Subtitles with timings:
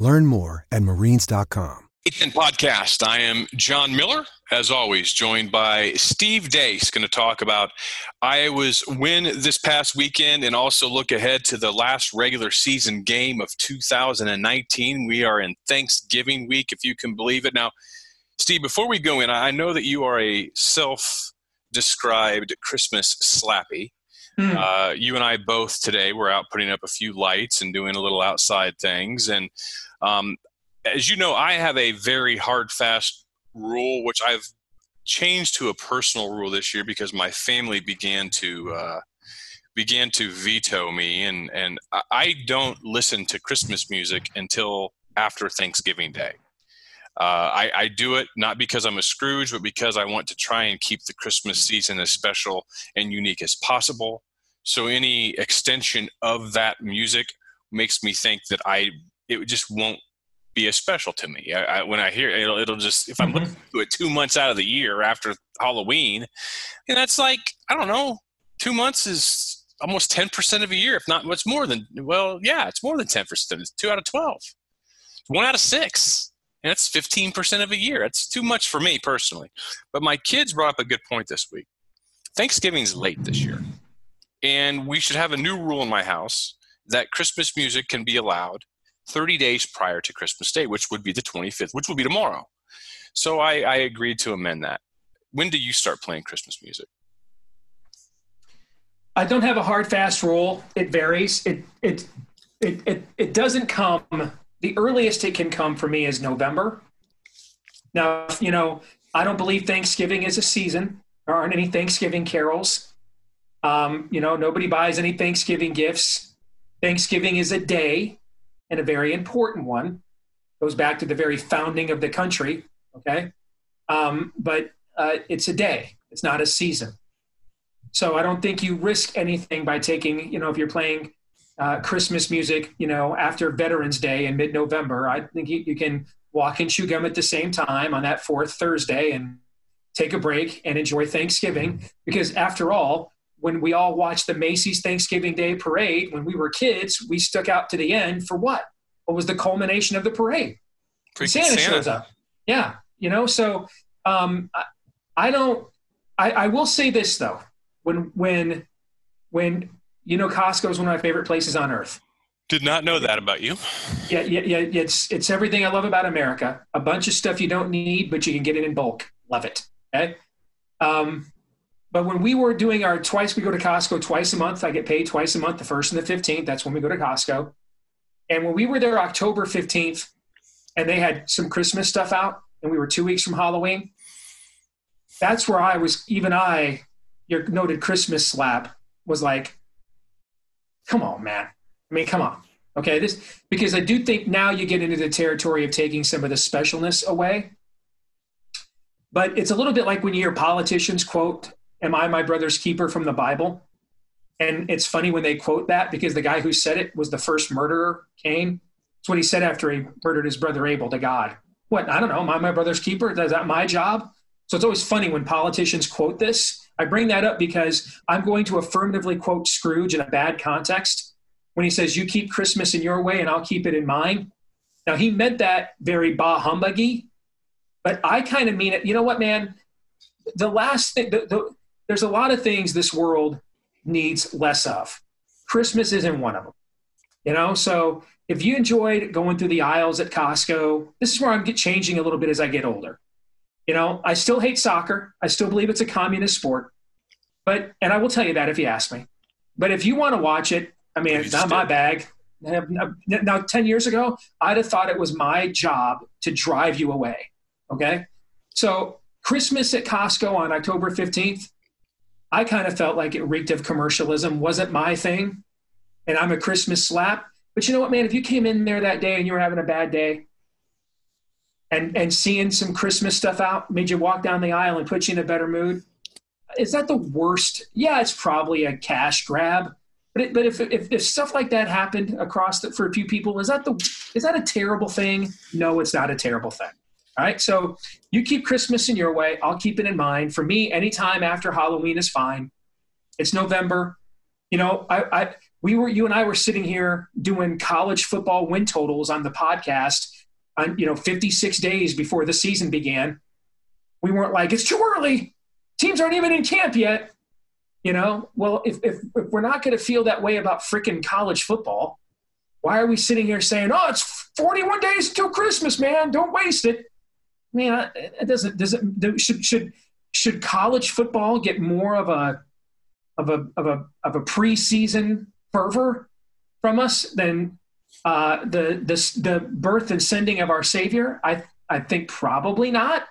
[0.00, 1.88] Learn more at marines.com.
[2.08, 3.06] HN Podcast.
[3.06, 7.72] I am John Miller, as always, joined by Steve Deace, going to talk about
[8.22, 13.42] Iowa's win this past weekend and also look ahead to the last regular season game
[13.42, 15.06] of 2019.
[15.06, 17.52] We are in Thanksgiving week, if you can believe it.
[17.52, 17.70] Now,
[18.38, 21.32] Steve, before we go in, I know that you are a self
[21.70, 23.90] described Christmas slappy.
[24.40, 24.56] Mm.
[24.56, 27.94] Uh, you and I both today were out putting up a few lights and doing
[27.94, 29.28] a little outside things.
[29.28, 29.50] And
[30.00, 30.36] um,
[30.86, 34.46] as you know, I have a very hard, fast rule, which I've
[35.04, 39.00] changed to a personal rule this year because my family began to uh,
[39.74, 41.78] began to veto me, and and
[42.10, 46.32] I don't listen to Christmas music until after Thanksgiving Day.
[47.20, 50.36] Uh, I, I, do it not because I'm a Scrooge, but because I want to
[50.36, 52.64] try and keep the Christmas season as special
[52.96, 54.22] and unique as possible.
[54.70, 57.26] So any extension of that music
[57.72, 58.90] makes me think that I
[59.28, 59.98] it just won't
[60.54, 61.52] be as special to me.
[61.52, 63.38] I, I, when I hear it, it'll, it'll just if I'm mm-hmm.
[63.38, 66.24] looking to it two months out of the year after Halloween,
[66.88, 68.18] and that's like I don't know,
[68.60, 71.88] two months is almost ten percent of a year, if not much more than.
[71.96, 73.60] Well, yeah, it's more than ten percent.
[73.60, 74.40] It's two out of twelve,
[75.26, 76.30] one out of six,
[76.62, 78.02] and that's fifteen percent of a year.
[78.02, 79.50] That's too much for me personally.
[79.92, 81.66] But my kids brought up a good point this week.
[82.36, 83.64] Thanksgiving's late this year,
[84.42, 88.16] and we should have a new rule in my house that Christmas music can be
[88.16, 88.64] allowed
[89.08, 92.44] 30 days prior to Christmas Day, which would be the 25th, which will be tomorrow.
[93.12, 94.80] So I, I agreed to amend that.
[95.32, 96.86] When do you start playing Christmas music?
[99.16, 100.64] I don't have a hard fast rule.
[100.74, 101.44] It varies.
[101.44, 102.08] It it
[102.60, 104.32] it it, it doesn't come.
[104.60, 106.80] The earliest it can come for me is November.
[107.92, 111.00] Now, you know, I don't believe Thanksgiving is a season.
[111.26, 112.89] There aren't any Thanksgiving carols.
[113.62, 116.34] Um, you know, nobody buys any Thanksgiving gifts.
[116.82, 118.18] Thanksgiving is a day
[118.70, 120.02] and a very important one.
[120.60, 122.64] Goes back to the very founding of the country.
[122.96, 123.32] Okay,
[123.88, 125.96] um, but uh, it's a day.
[126.10, 126.94] It's not a season.
[127.92, 130.32] So I don't think you risk anything by taking.
[130.32, 131.12] You know, if you're playing
[131.58, 136.06] uh, Christmas music, you know, after Veterans Day in mid-November, I think you, you can
[136.32, 139.38] walk and chew gum at the same time on that fourth Thursday and
[139.94, 141.82] take a break and enjoy Thanksgiving.
[142.06, 146.48] Because after all, when we all watched the Macy's Thanksgiving Day parade when we were
[146.48, 148.64] kids, we stuck out to the end for what?
[149.04, 150.58] What was the culmination of the parade?
[151.16, 152.06] Santa, Santa, shows up.
[152.46, 153.26] Yeah, you know.
[153.26, 153.66] So
[154.04, 154.64] um, I,
[155.16, 155.66] I don't.
[156.16, 157.40] I, I will say this though,
[157.82, 158.66] when when
[159.30, 159.70] when
[160.04, 162.00] you know Costco is one of my favorite places on earth.
[162.48, 163.56] Did not know that about you.
[164.08, 164.80] Yeah, yeah, yeah.
[164.80, 166.66] It's it's everything I love about America.
[166.74, 169.10] A bunch of stuff you don't need, but you can get it in bulk.
[169.30, 169.66] Love it.
[169.94, 170.16] Okay.
[170.80, 171.30] Um,
[171.92, 174.62] but when we were doing our twice, we go to Costco twice a month.
[174.62, 176.46] I get paid twice a month, the first and the 15th.
[176.46, 177.52] That's when we go to Costco.
[178.28, 180.08] And when we were there October 15th,
[180.76, 183.90] and they had some Christmas stuff out, and we were two weeks from Halloween,
[185.20, 186.82] that's where I was, even I,
[187.26, 189.58] your noted Christmas slap, was like,
[190.86, 191.46] come on, man.
[191.46, 192.40] I mean, come on.
[192.76, 196.22] Okay, this because I do think now you get into the territory of taking some
[196.22, 197.50] of the specialness away.
[199.12, 201.52] But it's a little bit like when you hear politicians quote
[201.82, 203.62] Am I my brother's keeper from the Bible?
[204.38, 207.18] And it's funny when they quote that because the guy who said it was the
[207.18, 208.60] first murderer, Cain.
[209.00, 211.36] It's what he said after he murdered his brother Abel to God.
[211.68, 211.88] What?
[211.88, 212.20] I don't know.
[212.20, 213.10] Am I my brother's keeper?
[213.10, 214.10] Is that my job?
[214.46, 216.66] So it's always funny when politicians quote this.
[216.78, 221.14] I bring that up because I'm going to affirmatively quote Scrooge in a bad context
[221.54, 224.32] when he says, You keep Christmas in your way and I'll keep it in mine.
[224.86, 227.06] Now, he meant that very bah humbuggy,
[227.84, 228.86] but I kind of mean it.
[228.86, 229.54] You know what, man?
[230.34, 231.54] The last thing, the, the,
[231.90, 233.40] there's a lot of things this world
[233.84, 235.00] needs less of.
[235.48, 236.52] Christmas isn't one of them.
[237.24, 241.32] You know, so if you enjoyed going through the aisles at Costco, this is where
[241.32, 243.00] I'm changing a little bit as I get older.
[243.66, 245.16] You know, I still hate soccer.
[245.20, 246.72] I still believe it's a communist sport.
[247.44, 249.06] But and I will tell you that if you ask me.
[249.58, 252.06] But if you want to watch it, I mean, it's not my bag.
[252.40, 257.30] Now, 10 years ago, I'd have thought it was my job to drive you away.
[257.72, 258.06] Okay.
[258.50, 261.50] So, Christmas at Costco on October 15th,
[262.32, 265.42] I kind of felt like it reeked of commercialism, wasn't my thing.
[266.06, 267.26] And I'm a Christmas slap.
[267.54, 268.04] But you know what, man?
[268.04, 270.26] If you came in there that day and you were having a bad day,
[271.70, 275.06] and and seeing some Christmas stuff out made you walk down the aisle and put
[275.06, 275.82] you in a better mood.
[276.58, 277.66] Is that the worst?
[277.74, 279.72] Yeah, it's probably a cash grab.
[280.12, 283.04] But, it, but if, if, if stuff like that happened across the, for a few
[283.04, 283.74] people, is that the
[284.14, 285.32] is that a terrible thing?
[285.52, 286.70] No, it's not a terrible thing.
[287.20, 287.38] All right.
[287.38, 287.76] So
[288.10, 289.38] you keep Christmas in your way.
[289.42, 290.34] I'll keep it in mind.
[290.34, 292.50] For me, anytime after Halloween is fine.
[293.18, 293.98] It's November.
[294.50, 298.46] You know, I, I we were you and I were sitting here doing college football
[298.46, 300.08] win totals on the podcast
[300.56, 303.20] on you know 56 days before the season began.
[304.00, 305.34] We weren't like it's too early.
[305.78, 307.10] Teams aren't even in camp yet.
[307.84, 311.04] You know, well, if, if, if we're not going to feel that way about freaking
[311.04, 311.98] college football,
[312.62, 316.10] why are we sitting here saying, "Oh, it's 41 days until Christmas, man.
[316.10, 316.89] Don't waste it."
[317.52, 318.56] I mean, it doesn't.
[318.56, 319.20] Does it?
[319.20, 319.72] Should should
[320.12, 322.42] should college football get more of a
[323.18, 326.08] of a of a of a preseason fervor
[326.60, 327.58] from us than
[328.04, 331.20] uh, the the the birth and sending of our Savior?
[331.24, 333.06] I I think probably not.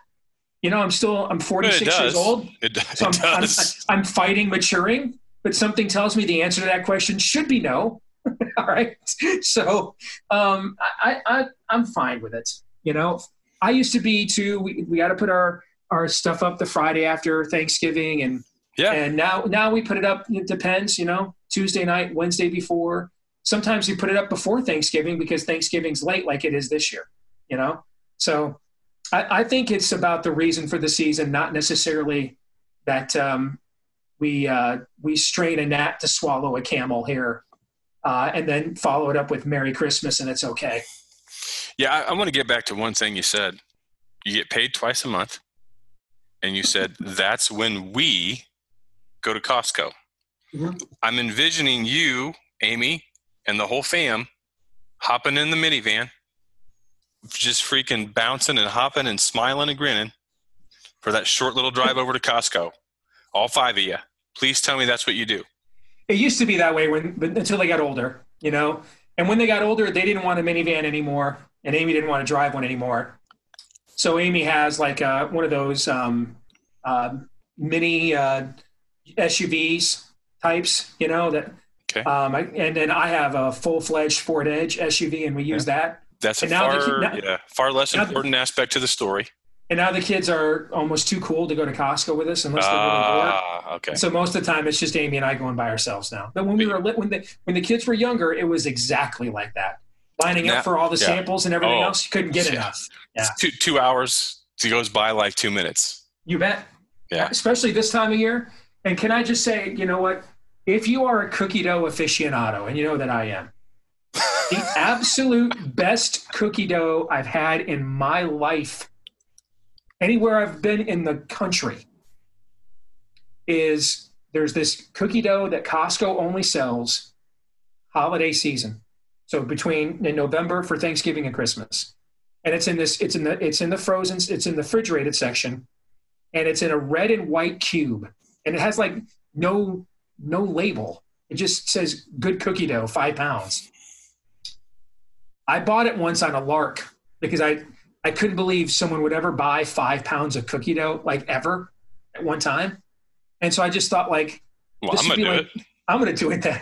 [0.61, 2.49] You know, I'm still I'm 46 years old.
[2.61, 3.85] It, so I'm, does.
[3.87, 7.61] I'm, I'm, fighting maturing, but something tells me the answer to that question should be
[7.61, 8.01] no.
[8.57, 8.97] All right.
[9.41, 9.95] So
[10.29, 12.49] um, I, I I'm fine with it.
[12.83, 13.21] You know,
[13.61, 14.59] I used to be too.
[14.59, 18.43] We, we got to put our our stuff up the Friday after Thanksgiving, and
[18.77, 20.25] yeah, and now now we put it up.
[20.29, 23.11] It depends, you know, Tuesday night, Wednesday before.
[23.43, 27.05] Sometimes we put it up before Thanksgiving because Thanksgiving's late, like it is this year.
[27.49, 27.83] You know,
[28.17, 28.59] so
[29.11, 32.37] I, I think it's about the reason for the season, not necessarily
[32.85, 33.59] that um,
[34.19, 37.43] we uh, we strain a gnat to swallow a camel here,
[38.03, 40.83] uh, and then follow it up with Merry Christmas and it's okay.
[41.77, 43.59] Yeah, I, I want to get back to one thing you said.
[44.25, 45.39] You get paid twice a month,
[46.41, 48.43] and you said that's when we
[49.21, 49.91] go to Costco.
[50.53, 50.77] Mm-hmm.
[51.03, 53.03] I'm envisioning you, Amy,
[53.47, 54.27] and the whole fam
[55.01, 56.09] hopping in the minivan,
[57.29, 60.11] just freaking bouncing and hopping and smiling and grinning
[61.01, 62.71] for that short little drive over to Costco.
[63.33, 63.97] All five of you.
[64.37, 65.43] Please tell me that's what you do.
[66.07, 68.81] It used to be that way when but until they got older, you know.
[69.19, 72.25] And when they got older, they didn't want a minivan anymore and Amy didn't want
[72.25, 73.19] to drive one anymore.
[73.87, 76.37] So Amy has like uh, one of those um,
[76.85, 77.15] uh,
[77.57, 78.47] mini uh,
[79.17, 80.05] SUVs
[80.41, 81.51] types, you know that.
[81.91, 82.01] Okay.
[82.01, 85.67] Um, I, and then I have a full fledged Ford Edge SUV, and we use
[85.67, 85.75] yeah.
[85.75, 86.03] that.
[86.21, 89.27] That's and a far, now, yeah, far less important aspect to the story.
[89.69, 92.65] And now the kids are almost too cool to go to Costco with us unless
[92.65, 93.33] they're really bored.
[93.33, 93.93] Ah, okay.
[93.93, 96.31] So most of the time, it's just Amy and I going by ourselves now.
[96.33, 99.53] But when we were when the when the kids were younger, it was exactly like
[99.53, 99.79] that
[100.21, 101.05] lining now, up for all the yeah.
[101.05, 102.05] samples and everything oh, else.
[102.05, 102.53] You couldn't get yeah.
[102.53, 102.89] enough.
[103.15, 103.27] Yeah.
[103.39, 106.05] Two, two hours it goes by like two minutes.
[106.25, 106.65] You bet.
[107.11, 107.29] Yeah.
[107.29, 108.51] Especially this time of year.
[108.85, 110.23] And can I just say, you know what?
[110.65, 113.51] If you are a cookie dough aficionado, and you know that I am,
[114.13, 118.89] the absolute best cookie dough I've had in my life,
[120.01, 121.85] anywhere I've been in the country,
[123.47, 127.13] is there's this cookie dough that Costco only sells
[127.89, 128.81] holiday season.
[129.25, 131.95] So between in November for Thanksgiving and Christmas,
[132.43, 135.15] and it's in this it's in the it's in the frozen it's in the refrigerated
[135.15, 135.67] section,
[136.33, 138.09] and it's in a red and white cube,
[138.45, 138.95] and it has like
[139.33, 139.85] no
[140.17, 141.03] no label.
[141.29, 143.71] It just says good cookie dough, five pounds.
[145.47, 146.87] I bought it once on a lark
[147.19, 147.63] because I
[148.03, 151.71] I couldn't believe someone would ever buy five pounds of cookie dough like ever
[152.15, 152.81] at one time,
[153.41, 154.41] and so I just thought like,
[154.81, 155.63] well, I'm gonna do like, it.
[155.87, 156.61] I'm gonna do it then,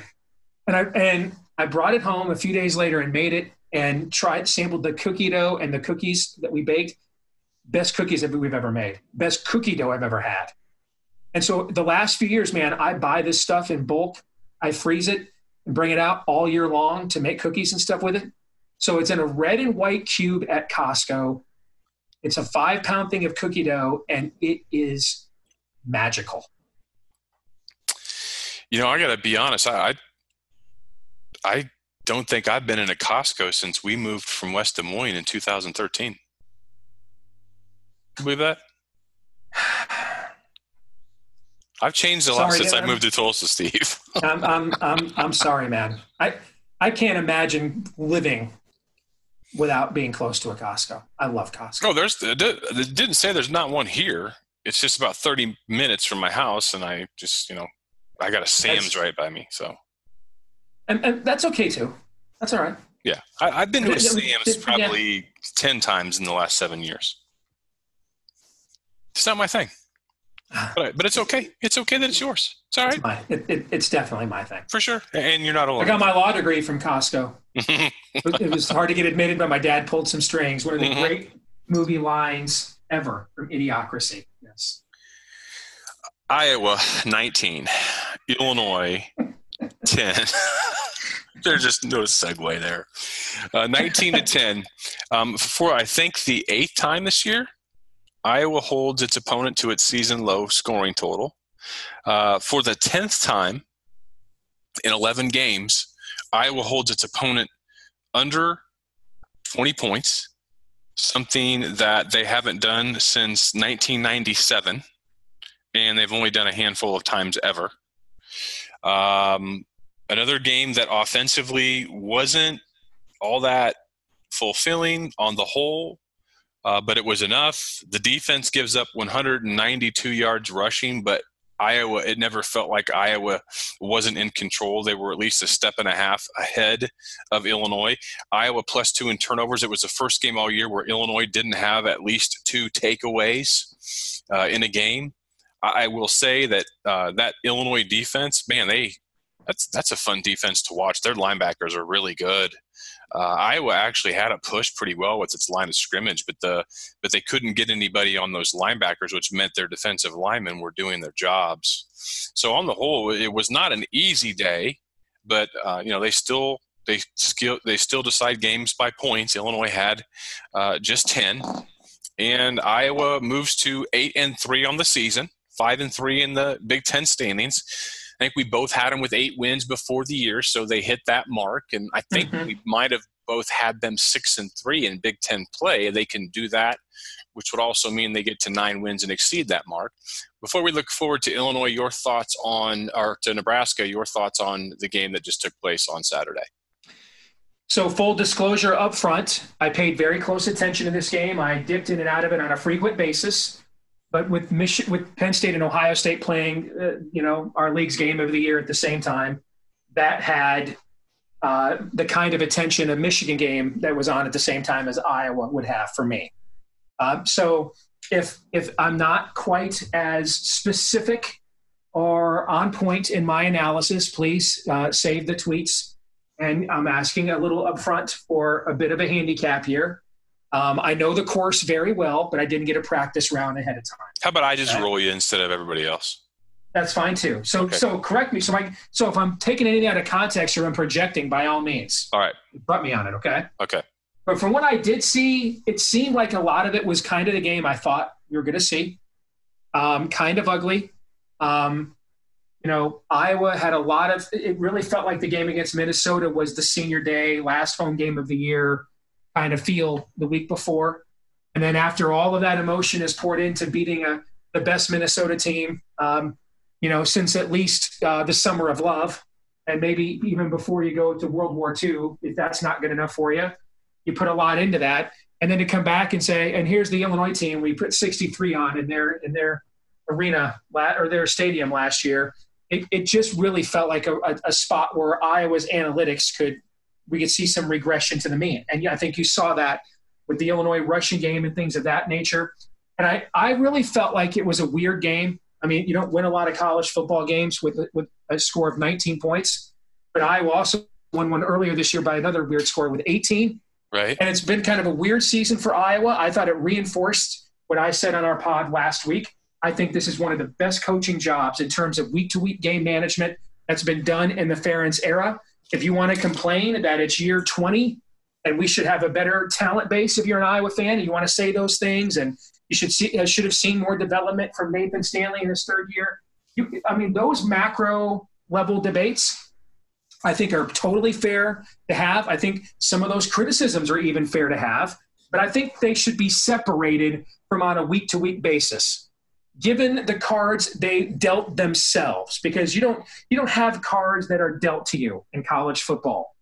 [0.68, 4.12] and I and I brought it home a few days later and made it and
[4.12, 6.96] tried sampled the cookie dough and the cookies that we baked.
[7.66, 9.00] Best cookies that we've ever made.
[9.14, 10.48] Best cookie dough I've ever had.
[11.34, 14.18] And so the last few years, man, I buy this stuff in bulk.
[14.62, 15.28] I freeze it
[15.66, 18.32] and bring it out all year long to make cookies and stuff with it.
[18.78, 21.44] So it's in a red and white cube at Costco.
[22.24, 25.28] It's a five pound thing of cookie dough, and it is
[25.86, 26.46] magical.
[28.70, 29.68] You know, I got to be honest.
[29.68, 29.96] I, I
[31.46, 31.70] I
[32.06, 35.24] don't think I've been in a Costco since we moved from West Des Moines in
[35.24, 36.18] 2013.
[38.18, 38.58] believe that?
[41.82, 44.00] I've changed a lot sorry, since I moved to Tulsa, Steve.
[44.24, 46.00] I'm, I'm, I'm, I'm sorry, man.
[46.20, 46.34] I,
[46.82, 48.52] I can't imagine living
[49.56, 51.04] without being close to a Costco.
[51.20, 51.84] I love Costco.
[51.84, 54.34] No, there's, it didn't say there's not one here.
[54.66, 56.74] It's just about 30 minutes from my house.
[56.74, 57.68] And I just, you know,
[58.20, 59.48] I got a Sam's That's, right by me.
[59.52, 59.76] So
[60.88, 61.94] and, and that's okay too.
[62.40, 62.76] That's all right.
[63.04, 65.22] Yeah, I, have been to a Sam's probably yeah.
[65.56, 67.22] ten times in the last seven years.
[69.16, 69.70] It's not my thing,
[70.76, 71.50] but, but it's okay.
[71.62, 72.56] It's okay that it's yours.
[72.70, 72.94] It's all right.
[72.94, 75.02] It's, my, it, it, it's definitely my thing for sure.
[75.14, 75.84] And you're not alone.
[75.84, 77.34] I got my law degree from Costco.
[77.56, 80.66] it was hard to get admitted, but my dad pulled some strings.
[80.66, 81.02] One of the mm-hmm.
[81.02, 81.32] great,
[81.68, 84.26] movie lines ever from Idiocracy.
[84.42, 84.84] Yes.
[86.30, 87.68] Iowa 19,
[88.40, 89.06] Illinois
[89.86, 90.16] 10.
[91.44, 92.88] There's just no segue there.
[93.54, 94.64] Uh, 19 to 10.
[95.12, 97.48] Um, for I think the eighth time this year,
[98.28, 101.38] Iowa holds its opponent to its season low scoring total.
[102.06, 103.64] Uh, for the 10th time
[104.84, 105.88] in 11 games,
[106.34, 107.50] Iowa holds its opponent
[108.14, 108.60] under
[109.54, 110.28] 20 points,
[110.96, 114.84] something that they haven't done since 1997,
[115.74, 117.72] and they've only done a handful of times ever.
[118.84, 119.64] Um,
[120.10, 122.60] another game that offensively wasn't
[123.22, 123.78] all that
[124.32, 126.00] fulfilling on the whole,
[126.68, 127.80] uh, but it was enough.
[127.90, 131.22] The defense gives up 192 yards rushing, but
[131.62, 133.40] Iowa, it never felt like Iowa
[133.80, 134.84] wasn't in control.
[134.84, 136.90] They were at least a step and a half ahead
[137.32, 137.96] of Illinois.
[138.34, 139.64] Iowa plus two in turnovers.
[139.64, 143.64] It was the first game all year where Illinois didn't have at least two takeaways
[144.30, 145.14] uh, in a game.
[145.64, 148.94] I will say that uh, that Illinois defense, man, they
[149.48, 151.02] that's that's a fun defense to watch.
[151.02, 152.54] Their linebackers are really good.
[153.16, 156.66] Uh, Iowa actually had a push pretty well with its line of scrimmage, but the
[157.02, 161.00] but they couldn't get anybody on those linebackers, which meant their defensive linemen were doing
[161.00, 161.86] their jobs.
[162.36, 164.78] So on the whole, it was not an easy day,
[165.26, 169.36] but uh, you know they still they still they still decide games by points.
[169.36, 170.04] Illinois had
[170.54, 171.42] uh, just ten,
[172.20, 176.60] and Iowa moves to eight and three on the season, five and three in the
[176.66, 177.64] Big Ten standings
[178.20, 181.02] I think we both had them with eight wins before the year, so they hit
[181.06, 181.66] that mark.
[181.72, 182.48] And I think mm-hmm.
[182.48, 185.92] we might have both had them six and three in Big Ten play.
[185.92, 186.80] They can do that,
[187.34, 189.94] which would also mean they get to nine wins and exceed that mark.
[190.42, 194.72] Before we look forward to Illinois, your thoughts on, or to Nebraska, your thoughts on
[194.80, 196.46] the game that just took place on Saturday.
[197.70, 201.38] So, full disclosure up front, I paid very close attention to this game.
[201.38, 203.62] I dipped in and out of it on a frequent basis.
[204.18, 207.98] But with Mich- with Penn State and Ohio State playing, uh, you know, our league's
[207.98, 209.44] game of the year at the same time,
[209.94, 210.76] that had
[211.44, 214.88] uh, the kind of attention a Michigan game that was on at the same time
[214.88, 216.32] as Iowa would have for me.
[216.98, 217.74] Uh, so
[218.10, 221.40] if if I'm not quite as specific
[221.94, 225.94] or on point in my analysis, please uh, save the tweets.
[226.40, 230.02] And I'm asking a little upfront for a bit of a handicap here.
[230.54, 233.78] Um, I know the course very well, but I didn't get a practice round ahead
[233.78, 234.08] of time.
[234.22, 236.24] How about I just uh, roll you instead of everybody else?
[236.74, 237.42] That's fine too.
[237.44, 237.76] So, okay.
[237.76, 238.40] so correct me.
[238.40, 241.62] So, my, so if I'm taking anything out of context or I'm projecting, by all
[241.62, 242.36] means, all right,
[242.68, 243.14] put me on it.
[243.16, 243.46] Okay.
[243.60, 243.82] Okay.
[244.26, 247.28] But from what I did see, it seemed like a lot of it was kind
[247.28, 249.00] of the game I thought you were going to see.
[249.74, 250.92] Um, kind of ugly.
[251.40, 251.96] Um,
[252.64, 254.28] you know, Iowa had a lot of.
[254.32, 258.18] It really felt like the game against Minnesota was the senior day, last home game
[258.18, 258.86] of the year
[259.38, 261.06] kind of feel the week before.
[261.54, 265.36] And then after all of that emotion is poured into beating a, the best Minnesota
[265.36, 266.38] team, um,
[266.82, 269.24] you know, since at least uh, the summer of love,
[269.68, 273.14] and maybe even before you go to World War II, if that's not good enough
[273.14, 273.52] for you,
[274.06, 275.14] you put a lot into that.
[275.40, 278.56] And then to come back and say, and here's the Illinois team we put 63
[278.56, 279.64] on in their in their
[280.10, 282.34] arena or their stadium last year.
[282.72, 286.62] It, it just really felt like a, a, a spot where Iowa's analytics could
[287.10, 288.66] we could see some regression to the mean.
[288.70, 289.82] And I think you saw that
[290.28, 292.54] with the Illinois rushing game and things of that nature.
[292.98, 295.40] And I, I really felt like it was a weird game.
[295.64, 298.70] I mean, you don't win a lot of college football games with, with a score
[298.70, 299.74] of 19 points,
[300.14, 303.60] but Iowa also won one earlier this year by another weird score with 18.
[303.94, 304.18] Right.
[304.20, 306.16] And it's been kind of a weird season for Iowa.
[306.20, 309.34] I thought it reinforced what I said on our pod last week.
[309.64, 312.40] I think this is one of the best coaching jobs in terms of week to
[312.40, 313.38] week game management
[313.68, 315.40] that's been done in the Ferentz era
[315.72, 318.00] if you want to complain that it's year 20
[318.46, 321.12] and we should have a better talent base if you're an Iowa fan and you
[321.12, 322.38] want to say those things and
[322.70, 325.92] you should see uh, should have seen more development from Nathan Stanley in his third
[325.96, 326.20] year.
[326.56, 329.52] You, I mean, those macro level debates,
[330.24, 332.28] I think, are totally fair to have.
[332.28, 334.98] I think some of those criticisms are even fair to have,
[335.32, 339.07] but I think they should be separated from on a week to week basis
[339.60, 344.58] given the cards they dealt themselves because you don't you don't have cards that are
[344.58, 346.36] dealt to you in college football.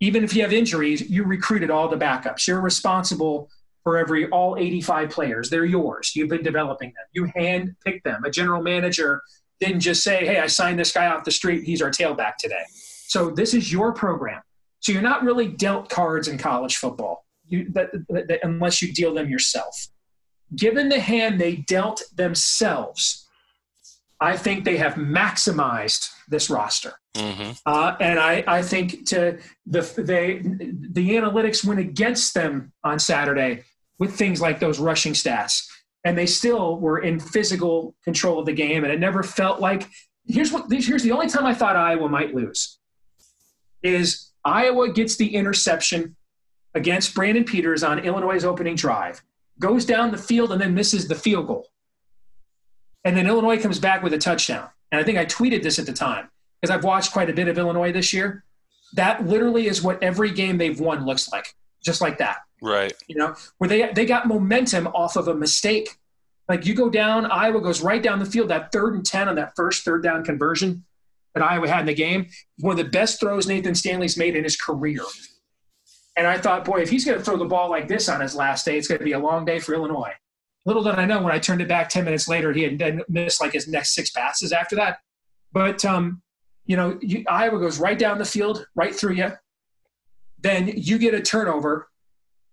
[0.00, 2.46] Even if you have injuries you recruited all the backups.
[2.46, 3.50] You're responsible
[3.82, 5.50] for every all 85 players.
[5.50, 6.14] They're yours.
[6.14, 7.04] You've been developing them.
[7.12, 8.24] You hand pick them.
[8.24, 9.22] A general manager
[9.60, 11.64] didn't just say hey i signed this guy off the street.
[11.64, 12.64] He's our tailback today.
[13.06, 14.42] So this is your program.
[14.80, 17.24] So you're not really dealt cards in college football.
[17.46, 19.88] You, that, that, unless you deal them yourself
[20.54, 23.26] given the hand they dealt themselves,
[24.20, 26.94] I think they have maximized this roster.
[27.14, 27.52] Mm-hmm.
[27.66, 33.64] Uh, and I, I think to the they the analytics went against them on Saturday
[33.98, 35.66] with things like those rushing stats.
[36.06, 38.84] And they still were in physical control of the game.
[38.84, 39.88] And it never felt like
[40.26, 42.78] here's what here's the only time I thought Iowa might lose
[43.82, 46.16] is Iowa gets the interception
[46.74, 49.22] against Brandon Peters on Illinois' opening drive,
[49.58, 51.68] goes down the field and then misses the field goal.
[53.04, 54.68] And then Illinois comes back with a touchdown.
[54.90, 56.28] And I think I tweeted this at the time
[56.60, 58.44] because I've watched quite a bit of Illinois this year.
[58.94, 62.38] That literally is what every game they've won looks like, just like that.
[62.62, 62.92] Right.
[63.08, 65.98] You know, where they they got momentum off of a mistake.
[66.48, 68.48] Like you go down, Iowa goes right down the field.
[68.48, 70.84] That third and ten on that first third down conversion
[71.34, 74.44] that Iowa had in the game, one of the best throws Nathan Stanley's made in
[74.44, 75.02] his career.
[76.16, 78.34] And I thought, boy, if he's going to throw the ball like this on his
[78.34, 80.12] last day, it's going to be a long day for Illinois.
[80.64, 83.40] Little did I know when I turned it back 10 minutes later, he had missed
[83.40, 84.98] like his next six passes after that.
[85.52, 86.22] But, um,
[86.66, 89.32] you know, you, Iowa goes right down the field, right through you.
[90.40, 91.88] Then you get a turnover.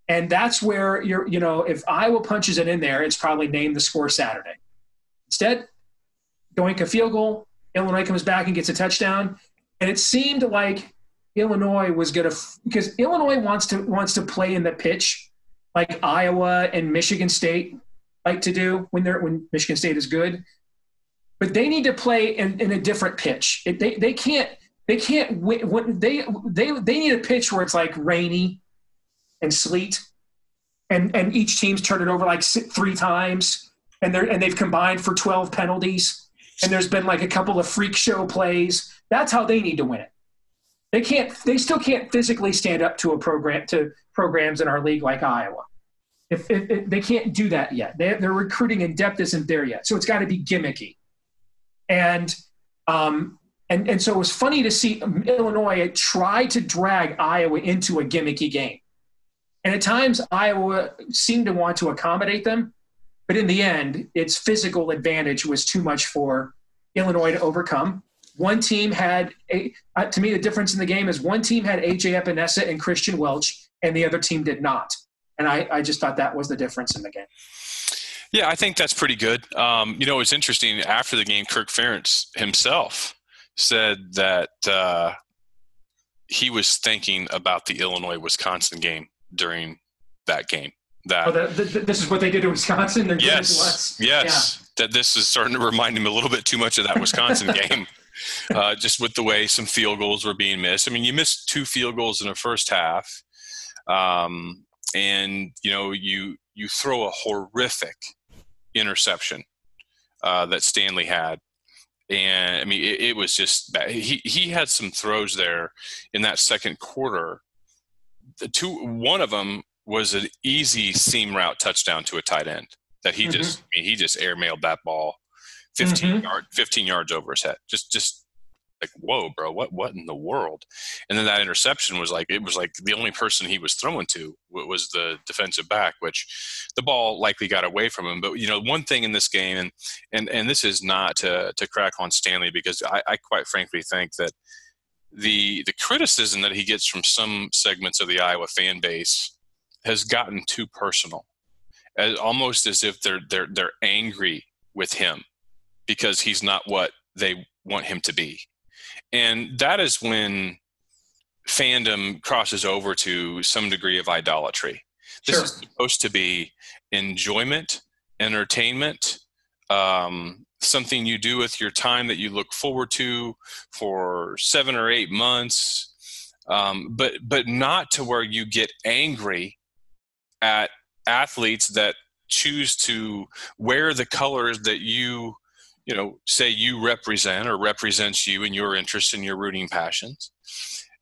[0.07, 3.75] And that's where you're, you know, if Iowa punches it in there, it's probably named
[3.75, 4.55] the score Saturday.
[5.27, 5.67] Instead,
[6.55, 9.37] doink a field goal, Illinois comes back and gets a touchdown.
[9.79, 10.93] And it seemed like
[11.35, 12.35] Illinois was going to
[12.65, 15.31] because Illinois wants to wants to play in the pitch
[15.73, 17.77] like Iowa and Michigan State
[18.25, 20.43] like to do when they're when Michigan State is good,
[21.39, 23.63] but they need to play in, in a different pitch.
[23.65, 24.49] It, they they can't
[24.87, 28.59] they can't when they they they need a pitch where it's like rainy
[29.41, 30.01] and sleet,
[30.89, 33.71] and and each team's turned it over like three times,
[34.01, 36.29] and they're and they've combined for twelve penalties,
[36.61, 38.93] and there's been like a couple of freak show plays.
[39.09, 40.11] That's how they need to win it.
[40.91, 41.33] They can't.
[41.45, 45.23] They still can't physically stand up to a program to programs in our league like
[45.23, 45.63] Iowa.
[46.29, 49.63] If, if, if they can't do that yet, they, their recruiting in depth isn't there
[49.65, 49.85] yet.
[49.87, 50.97] So it's got to be gimmicky.
[51.89, 52.33] And
[52.87, 57.99] um, and and so it was funny to see Illinois try to drag Iowa into
[57.99, 58.79] a gimmicky game.
[59.63, 62.73] And at times Iowa seemed to want to accommodate them,
[63.27, 66.53] but in the end, its physical advantage was too much for
[66.95, 68.03] Illinois to overcome.
[68.41, 71.63] One team had a, uh, to me, the difference in the game is one team
[71.63, 74.91] had AJ Epenesa and Christian Welch, and the other team did not.
[75.37, 77.27] And I, I just thought that was the difference in the game.
[78.31, 79.45] Yeah, I think that's pretty good.
[79.55, 80.79] Um, you know, it's interesting.
[80.79, 83.13] After the game, Kirk Ferentz himself
[83.57, 85.13] said that uh,
[86.27, 89.77] he was thinking about the Illinois Wisconsin game during
[90.25, 90.71] that game.
[91.05, 93.07] That, oh, the, the, this is what they did to Wisconsin.
[93.07, 94.57] They're yes, yes.
[94.79, 94.85] Yeah.
[94.85, 97.53] That this is starting to remind him a little bit too much of that Wisconsin
[97.69, 97.85] game
[98.53, 100.89] uh, just with the way some field goals were being missed.
[100.89, 103.09] I mean, you missed two field goals in the first half,
[103.87, 107.95] um, and you know you you throw a horrific
[108.73, 109.43] interception
[110.23, 111.39] uh, that Stanley had.
[112.09, 113.91] And I mean, it, it was just bad.
[113.91, 115.71] he he had some throws there
[116.13, 117.41] in that second quarter.
[118.39, 122.67] The two, one of them was an easy seam route touchdown to a tight end
[123.03, 123.31] that he mm-hmm.
[123.31, 125.15] just I mean, he just airmailed that ball
[125.75, 126.23] 15 mm-hmm.
[126.23, 127.57] yard 15 yards over his head.
[127.69, 128.25] Just just
[128.81, 130.63] like whoa bro what what in the world?
[131.09, 134.07] And then that interception was like it was like the only person he was throwing
[134.07, 138.21] to was the defensive back which the ball likely got away from him.
[138.21, 139.71] But you know one thing in this game and
[140.11, 143.83] and and this is not to to crack on stanley because i, I quite frankly
[143.83, 144.31] think that
[145.11, 149.37] the the criticism that he gets from some segments of the iowa fan base
[149.85, 151.25] has gotten too personal.
[151.97, 155.23] As, almost as if they're they're they're angry with him
[155.87, 158.39] because he's not what they want him to be.
[159.11, 160.57] And that is when
[161.47, 164.83] fandom crosses over to some degree of idolatry.
[165.25, 165.45] This sure.
[165.45, 166.51] is supposed to be
[166.91, 167.81] enjoyment,
[168.19, 169.19] entertainment,
[169.69, 173.35] um, something you do with your time that you look forward to
[173.71, 179.57] for seven or eight months, um, but but not to where you get angry
[180.41, 180.69] at
[181.07, 181.95] athletes that
[182.27, 183.25] choose to
[183.57, 185.35] wear the colors that you
[185.85, 190.31] you know say you represent or represents you and your interests and your rooting passions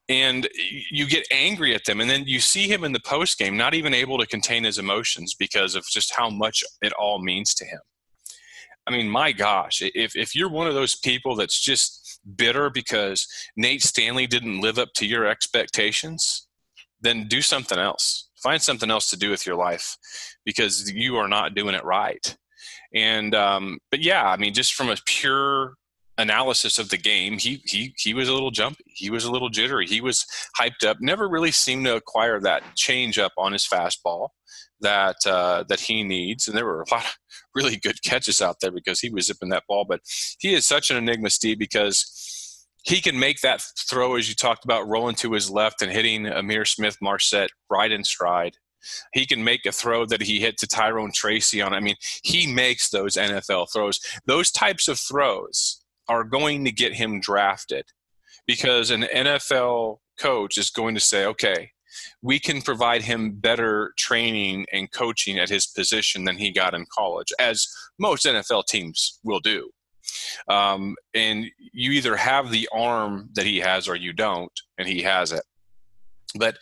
[0.08, 0.48] and
[0.90, 3.74] you get angry at them and then you see him in the post game not
[3.74, 7.66] even able to contain his emotions because of just how much it all means to
[7.66, 7.80] him.
[8.88, 13.28] I mean my gosh if, if you're one of those people that's just bitter because
[13.56, 16.48] nate stanley didn't live up to your expectations
[17.02, 18.30] then do something else.
[18.36, 19.96] Find something else to do with your life
[20.46, 22.36] because you are not doing it right
[22.94, 25.76] and um, but yeah, I mean, just from a pure
[26.18, 28.84] analysis of the game, he he he was a little jumpy.
[28.88, 29.88] He was a little jittery.
[29.88, 30.26] He was
[30.60, 30.98] hyped up.
[31.00, 34.30] Never really seemed to acquire that change up on his fastball
[34.82, 36.48] that uh, that he needs.
[36.48, 37.18] And there were a lot of
[37.56, 39.86] really good catches out there because he was zipping that ball.
[39.88, 40.02] But
[40.40, 44.66] he is such an enigma, Steve, because he can make that throw as you talked
[44.66, 48.56] about, rolling to his left and hitting Ihmir Smith-Marsette right in stride
[49.14, 51.74] He can make a throw that he hit to Tyrone Tracy on.
[51.74, 54.00] I mean, he makes those NFL throws.
[54.26, 57.86] Those types of throws are going to get him drafted
[58.48, 61.72] because an NFL coach is going to say, okay,
[62.22, 66.86] we can provide him better training and coaching at his position than he got in
[66.92, 69.70] college, as most NFL teams will do.
[70.48, 75.02] Um, and you either have the arm that he has or you don't, and he
[75.04, 75.44] has it.
[76.38, 76.58] But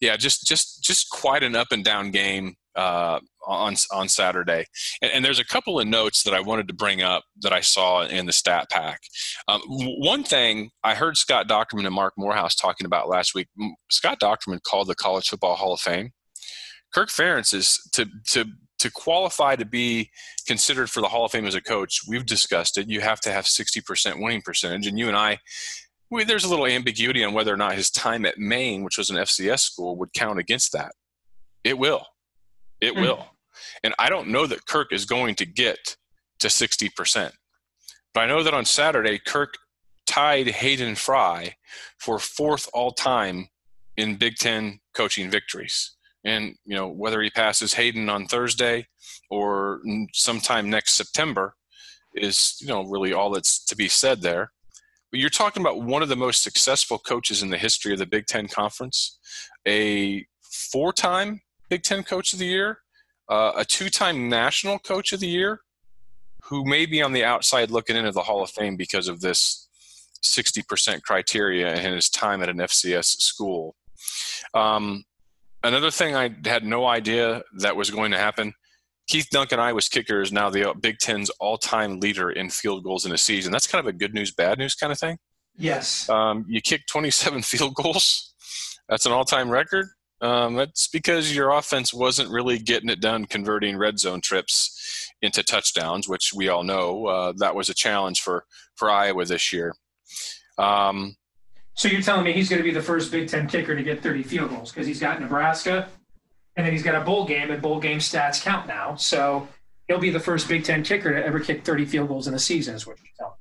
[0.00, 4.66] yeah, just just just quite an up and down game uh, on on Saturday.
[5.00, 7.60] And, and, there's a couple of notes that I wanted to bring up that I
[7.60, 9.00] saw in the stat pack.
[9.48, 13.48] Um, one thing I heard Scott Dochterman and Marc Morehouse talking about last week.
[13.90, 16.10] Scott Dochterman called the College Football Hall of Fame.
[16.94, 18.46] Kirk Ferentz is to to
[18.78, 20.10] to qualify to be
[20.46, 22.00] considered for the Hall of Fame as a coach.
[22.08, 22.88] We've discussed it.
[22.88, 25.38] You have to have 60% winning percentage, and you and I.
[26.12, 29.10] We, there's a little ambiguity on whether or not his time at Maine, which was
[29.10, 30.92] an FCS school, would count against that.
[31.64, 32.06] It will
[32.82, 33.00] it mm.
[33.00, 33.26] will.
[33.82, 35.96] And I don't know that Kirk is going to get
[36.40, 37.32] to 60%.
[38.12, 39.54] But I know that on Saturday, Kirk
[40.04, 41.54] tied Hayden Fry
[41.98, 43.48] for fourth all time
[43.96, 45.92] in Big Ten coaching victories.
[46.24, 48.86] And, you know, whether he passes Hayden on Thursday
[49.30, 49.80] or
[50.12, 51.54] sometime next September
[52.14, 54.52] is, you know, really all that's to be said there.
[55.12, 58.26] You're talking about one of the most successful coaches in the history of the Big
[58.26, 59.18] Ten Conference,
[59.68, 62.78] a four time Big Ten Coach of the Year,
[63.28, 65.60] uh, a two-time National Coach of the Year,
[66.44, 69.68] who may be on the outside looking into the Hall of Fame because of this
[70.24, 73.76] 60% criteria and his time at an FCS school.
[74.54, 75.04] Um,
[75.62, 78.54] another thing I had no idea that was going to happen.
[79.08, 83.12] Keith Duncan, Iowa's kicker, is now the Big Ten's all-time leader in field goals in
[83.12, 83.52] a season.
[83.52, 85.18] That's kind of a good news, bad news kind of thing.
[85.56, 86.08] Yes.
[86.08, 88.34] Um, you kicked 27 field goals.
[88.88, 89.86] That's an all-time record.
[90.20, 95.42] Um, that's because your offense wasn't really getting it done converting red zone trips into
[95.42, 98.44] touchdowns, which we all know uh, that was a challenge for,
[98.76, 99.74] for Iowa this year.
[100.58, 101.16] Um,
[101.74, 104.00] so you're telling me he's going to be the first Big Ten kicker to get
[104.00, 105.88] 30 field goals because he's got Nebraska,
[106.56, 108.96] and then he's got a bowl game, and bowl game stats count now.
[108.96, 109.48] So
[109.88, 112.38] he'll be the first Big Ten kicker to ever kick 30 field goals in a
[112.38, 113.38] season, is what you're telling me.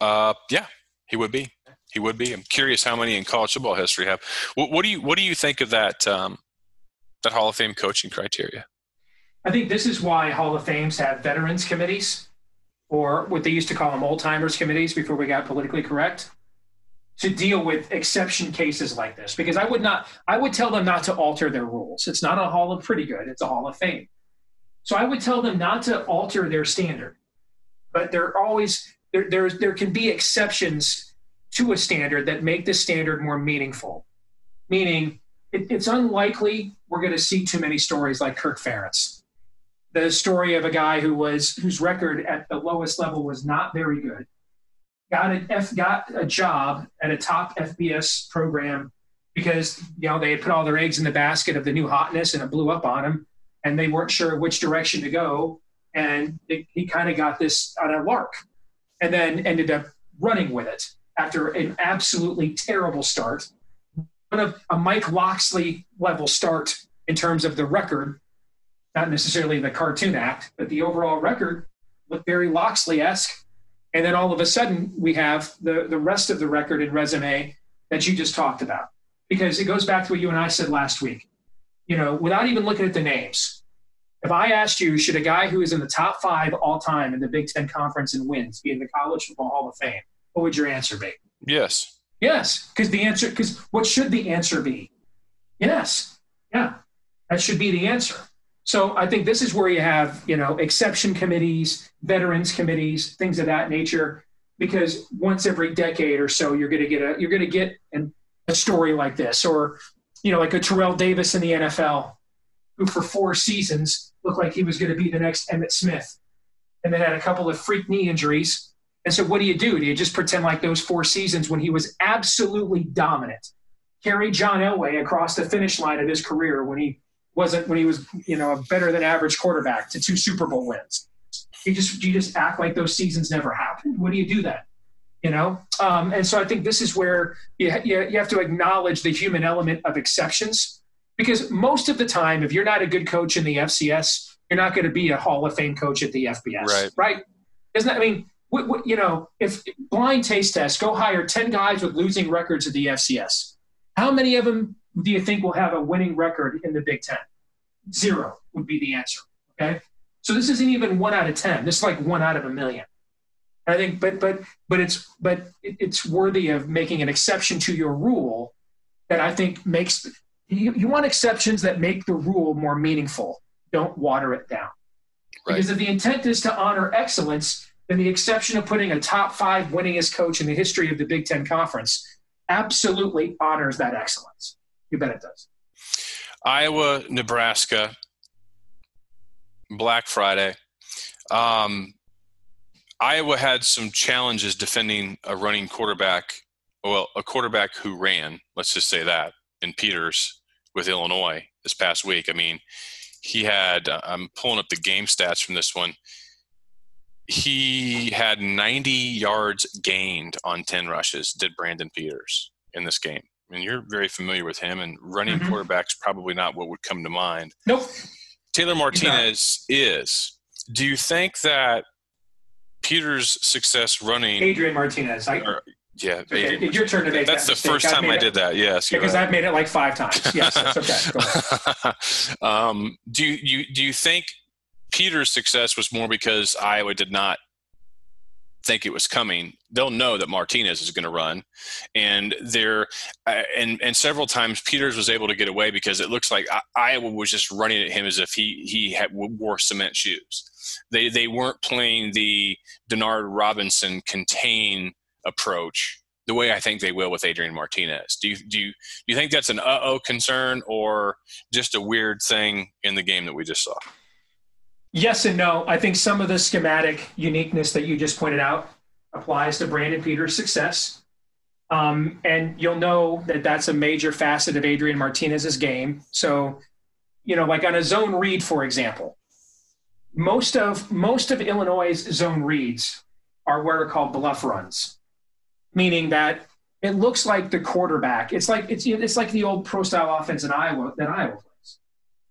[0.00, 0.66] Uh, yeah,
[1.06, 1.52] he would be.
[1.92, 2.32] He would be.
[2.32, 4.20] I'm curious how many in college football history have.
[4.54, 6.38] What, what do you What do you think of that um,
[7.22, 8.66] that Hall of Fame coaching criteria?
[9.44, 12.28] I think this is why Hall of Fames have veterans committees,
[12.90, 16.30] or what they used to call them old timers committees before we got politically correct,
[17.18, 19.34] to deal with exception cases like this.
[19.34, 22.06] Because I would not, I would tell them not to alter their rules.
[22.06, 24.08] It's not a Hall of Pretty Good; it's a Hall of Fame.
[24.84, 27.16] So I would tell them not to alter their standard,
[27.92, 31.14] but there always there there, there can be exceptions
[31.52, 34.06] to a standard that make the standard more meaningful.
[34.68, 35.20] Meaning,
[35.52, 39.22] it, it's unlikely we're going to see too many stories like Kirk Ferentz.
[39.92, 43.72] The story of a guy who was whose record at the lowest level was not
[43.74, 44.26] very good,
[45.10, 48.92] got a F, got a job at a top FBS program
[49.34, 51.88] because you know they had put all their eggs in the basket of the new
[51.88, 53.26] hotness and it blew up on them,
[53.64, 55.60] and they weren't sure which direction to go,
[55.94, 58.32] and it, he kind of got this on a lark,
[59.00, 59.86] and then ended up
[60.20, 60.84] running with it
[61.18, 63.48] after an absolutely terrible start.
[64.30, 68.20] One of a Mike Locksley level start in terms of the record,
[68.94, 71.66] not necessarily the cartoon act, but the overall record
[72.10, 73.44] looked very Locksley esque.
[73.94, 76.92] And then all of a sudden, we have the, the rest of the record and
[76.92, 77.54] resume
[77.90, 78.88] that you just talked about.
[79.28, 81.28] Because it goes back to what you and I said last week.
[81.86, 83.62] You know, without even looking at the names,
[84.22, 87.14] if I asked you, should a guy who is in the top five all time
[87.14, 90.00] in the Big Ten Conference and wins be in the College Football Hall of Fame?
[90.38, 91.10] what would your answer be?
[91.44, 91.98] Yes.
[92.20, 94.92] Yes, because the answer, because what should the answer be?
[95.58, 96.20] Yes.
[96.54, 96.74] Yeah,
[97.28, 98.14] that should be the answer.
[98.68, 103.38] So I think this is where you have, you know, exception committees, veterans committees, things
[103.38, 104.26] of that nature.
[104.58, 107.78] Because once every decade or so, you're going to get a you're going to get
[107.94, 108.12] an,
[108.46, 109.78] a story like this, or
[110.22, 112.12] you know, like a Terrell Davis in the NFL,
[112.76, 116.18] who for four seasons looked like he was going to be the next Emmitt Smith,
[116.84, 118.74] and then had a couple of freak knee injuries,
[119.06, 119.78] and so, what do you do?
[119.78, 123.52] Do you just pretend like those four seasons when he was absolutely dominant,
[124.04, 127.00] carried John Elway across the finish line of his career when he
[127.38, 130.66] wasn't when he was you know a better than average quarterback to two Super Bowl
[130.66, 131.08] wins?
[131.64, 133.96] You just you just act like those seasons never happened.
[133.96, 134.58] What do you do then?
[135.22, 138.40] You know, um, and so I think this is where you, you, you have to
[138.40, 140.82] acknowledge the human element of exceptions
[141.16, 144.56] because most of the time, if you're not a good coach in the FCS, you're
[144.56, 146.90] not going to be a Hall of Fame coach at the FBS, right?
[146.96, 147.16] Right?
[147.74, 147.96] Isn't that?
[147.96, 151.94] I mean, what, what, you know, if blind taste test, go hire 10 guys with
[151.94, 153.54] losing records at the FCS.
[153.96, 157.02] How many of them do you think will have a winning record in the Big
[157.02, 157.18] Ten?
[157.92, 159.20] zero would be the answer.
[159.60, 159.80] Okay.
[160.22, 161.64] So this isn't even one out of 10.
[161.64, 162.84] This is like one out of a million.
[163.66, 167.94] I think, but, but, but it's, but it's worthy of making an exception to your
[167.94, 168.54] rule
[169.08, 170.06] that I think makes,
[170.48, 173.42] you, you want exceptions that make the rule more meaningful.
[173.72, 174.68] Don't water it down.
[175.46, 175.56] Right.
[175.56, 179.32] Because if the intent is to honor excellence, then the exception of putting a top
[179.32, 182.06] five winningest coach in the history of the Big Ten Conference
[182.48, 184.57] absolutely honors that excellence.
[184.90, 185.48] You bet it does.
[186.44, 187.96] Iowa, Nebraska,
[189.70, 190.54] Black Friday.
[191.30, 191.94] Um,
[193.00, 196.32] Iowa had some challenges defending a running quarterback,
[196.82, 200.40] well, a quarterback who ran, let's just say that, in Peters
[200.74, 202.28] with Illinois this past week.
[202.28, 202.60] I mean,
[203.20, 205.94] he had, uh, I'm pulling up the game stats from this one.
[207.26, 213.22] He had 90 yards gained on 10 rushes, did Brandon Peters in this game.
[213.50, 215.48] I mean, you're very familiar with him, and running mm-hmm.
[215.48, 217.54] quarterback's probably not what would come to mind.
[217.66, 217.88] Nope.
[218.52, 220.38] Taylor Martinez is.
[220.72, 221.84] Do you think that
[222.82, 225.28] Peter's success running Adrian Martinez?
[225.28, 225.62] I, or,
[225.94, 228.34] yeah, okay, Adrian, your turn to make That's that the first time I it, did
[228.34, 228.56] that.
[228.56, 229.24] Yes, because right.
[229.24, 230.20] I've made it like five times.
[230.34, 232.36] Yes, that's okay.
[232.42, 234.26] um, do you do you think
[234.92, 237.38] Peter's success was more because Iowa did not
[238.64, 241.42] think it was coming, they'll know that Martinez is going to run,
[241.94, 242.86] and they're
[243.26, 246.46] uh, and and several times Peters was able to get away because it looks like
[246.76, 250.50] Iowa was just running at him as if he he had wore cement shoes.
[250.90, 252.56] They they weren't playing the
[252.90, 254.92] Denard Robinson contain
[255.26, 258.16] approach the way I think they will with Adrian Martinez.
[258.20, 258.74] Do you do you, do
[259.06, 261.16] you think that's an uh oh concern or
[261.52, 263.74] just a weird thing in the game that we just saw?
[264.98, 265.64] Yes and no.
[265.68, 268.68] I think some of the schematic uniqueness that you just pointed out
[269.12, 271.02] applies to Brandon Peters' success.
[271.70, 276.02] Um, and you'll know that that's a major facet of Adrian Martinez's game.
[276.10, 276.58] So,
[277.24, 279.16] you know, like on a zone read, for example,
[280.14, 283.04] most of most of Illinois' zone reads
[283.46, 284.98] are what are called bluff runs,
[285.74, 286.46] meaning that
[286.82, 288.32] it looks like the quarterback.
[288.32, 291.78] It's like it's it's like the old pro style offense in Iowa that Iowa plays.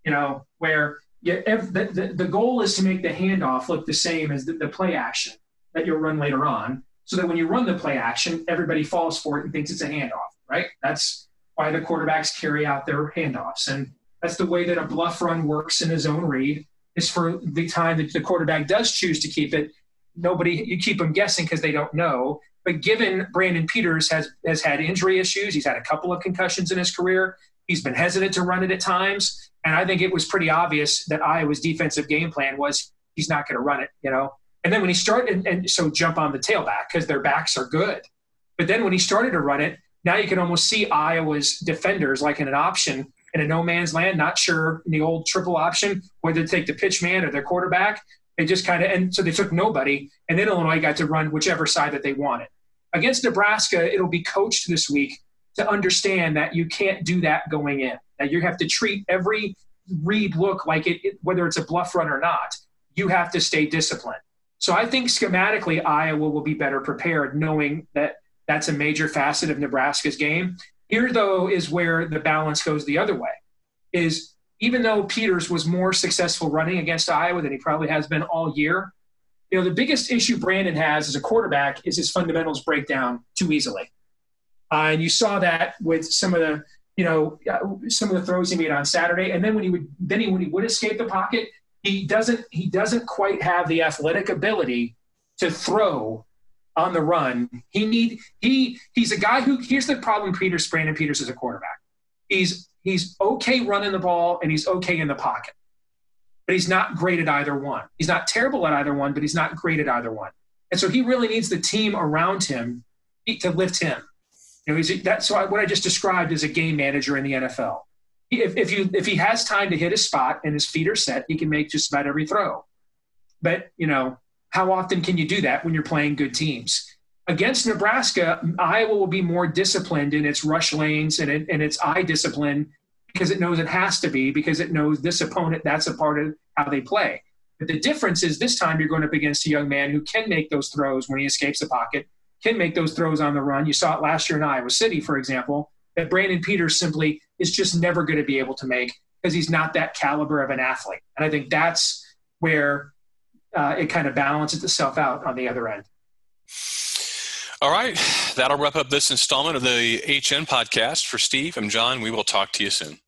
[0.04, 3.92] You know, where yeah, the, the, the, goal is to make the handoff look the
[3.92, 5.32] same as the, the, play action
[5.74, 9.20] that you'll run later on, so that when you run the play action, everybody falls
[9.20, 10.66] for it and thinks it's a handoff, right?
[10.82, 13.68] That's why the quarterbacks carry out their handoffs.
[13.68, 17.40] And that's the way that a bluff run works in a zone read, is for
[17.42, 19.72] the time that the quarterback does choose to keep it,
[20.16, 22.40] nobody, you keep them guessing because they don't know.
[22.64, 26.70] But given Brandon Peters has, has had injury issues, he's had a couple of concussions
[26.70, 30.12] in his career, he's been hesitant to run it at times and I think it
[30.12, 33.90] was pretty obvious that Iowa's defensive game plan was he's not going to run it,
[34.02, 34.34] you know.
[34.64, 37.56] And then when he started, and, and so jump on the tailback because their backs
[37.56, 38.02] are good.
[38.56, 42.22] But then when he started to run it, now you can almost see Iowa's defenders
[42.22, 45.56] like in an option in a no man's land, not sure in the old triple
[45.56, 48.00] option whether to take the pitch man or their quarterback.
[48.36, 50.10] They just kind of, and so they took nobody.
[50.28, 52.48] And then Illinois got to run whichever side that they wanted.
[52.92, 55.18] Against Nebraska, it'll be coached this week
[55.58, 57.98] to understand that you can't do that going in.
[58.18, 59.56] That you have to treat every
[60.02, 62.54] read look like it, it, whether it's a bluff run or not.
[62.94, 64.20] You have to stay disciplined.
[64.58, 68.16] So I think schematically, Iowa will be better prepared, knowing that
[68.48, 70.56] that's a major facet of Nebraska's game.
[70.88, 73.30] Here, though, is where the balance goes the other way.
[73.92, 78.22] Is even though Peters was more successful running against Iowa than he probably has been
[78.22, 78.92] all year,
[79.50, 83.24] you know, the biggest issue Brandon has as a quarterback is his fundamentals break down
[83.38, 83.90] too easily.
[84.70, 86.62] Uh, and you saw that with some of the,
[86.96, 89.30] you know, uh, some of the throws he made on Saturday.
[89.30, 91.48] And then when he would, then he, when he would escape the pocket,
[91.82, 94.96] he doesn't, he doesn't quite have the athletic ability
[95.38, 96.26] to throw
[96.76, 97.48] on the run.
[97.70, 101.32] He need, he, he's a guy who, here's the problem Peters, Brandon Peters is a
[101.32, 101.80] quarterback.
[102.28, 105.54] He's, he's okay running the ball and he's okay in the pocket,
[106.46, 107.84] but he's not great at either one.
[107.96, 110.30] He's not terrible at either one, but he's not great at either one.
[110.70, 112.84] And so he really needs the team around him
[113.26, 114.02] to lift him.
[114.68, 115.22] You know, he's that.
[115.22, 117.80] So I, what I just described is a game manager in the NFL.
[118.30, 120.94] If, if you if he has time to hit a spot and his feet are
[120.94, 122.66] set, he can make just about every throw.
[123.40, 124.18] But you know,
[124.50, 126.86] how often can you do that when you're playing good teams?
[127.26, 131.78] Against Nebraska, Iowa will be more disciplined in its rush lanes and, it, and its
[131.82, 132.70] eye discipline
[133.14, 136.18] because it knows it has to be because it knows this opponent that's a part
[136.18, 137.22] of how they play.
[137.58, 140.28] But the difference is this time you're going up against a young man who can
[140.28, 142.06] make those throws when he escapes the pocket
[142.42, 143.66] can make those throws on the run.
[143.66, 147.50] You saw it last year in Iowa City, for example, that Brandon Peters simply is
[147.50, 150.60] just never going to be able to make because he's not that caliber of an
[150.60, 151.00] athlete.
[151.16, 152.04] And I think that's
[152.38, 152.92] where
[153.56, 155.84] uh, it kind of balances itself out on the other end.
[157.60, 157.98] All right.
[158.36, 161.06] That'll wrap up this installment of the HN podcast.
[161.06, 162.00] For Steve, I'm John.
[162.00, 162.98] We will talk to you soon.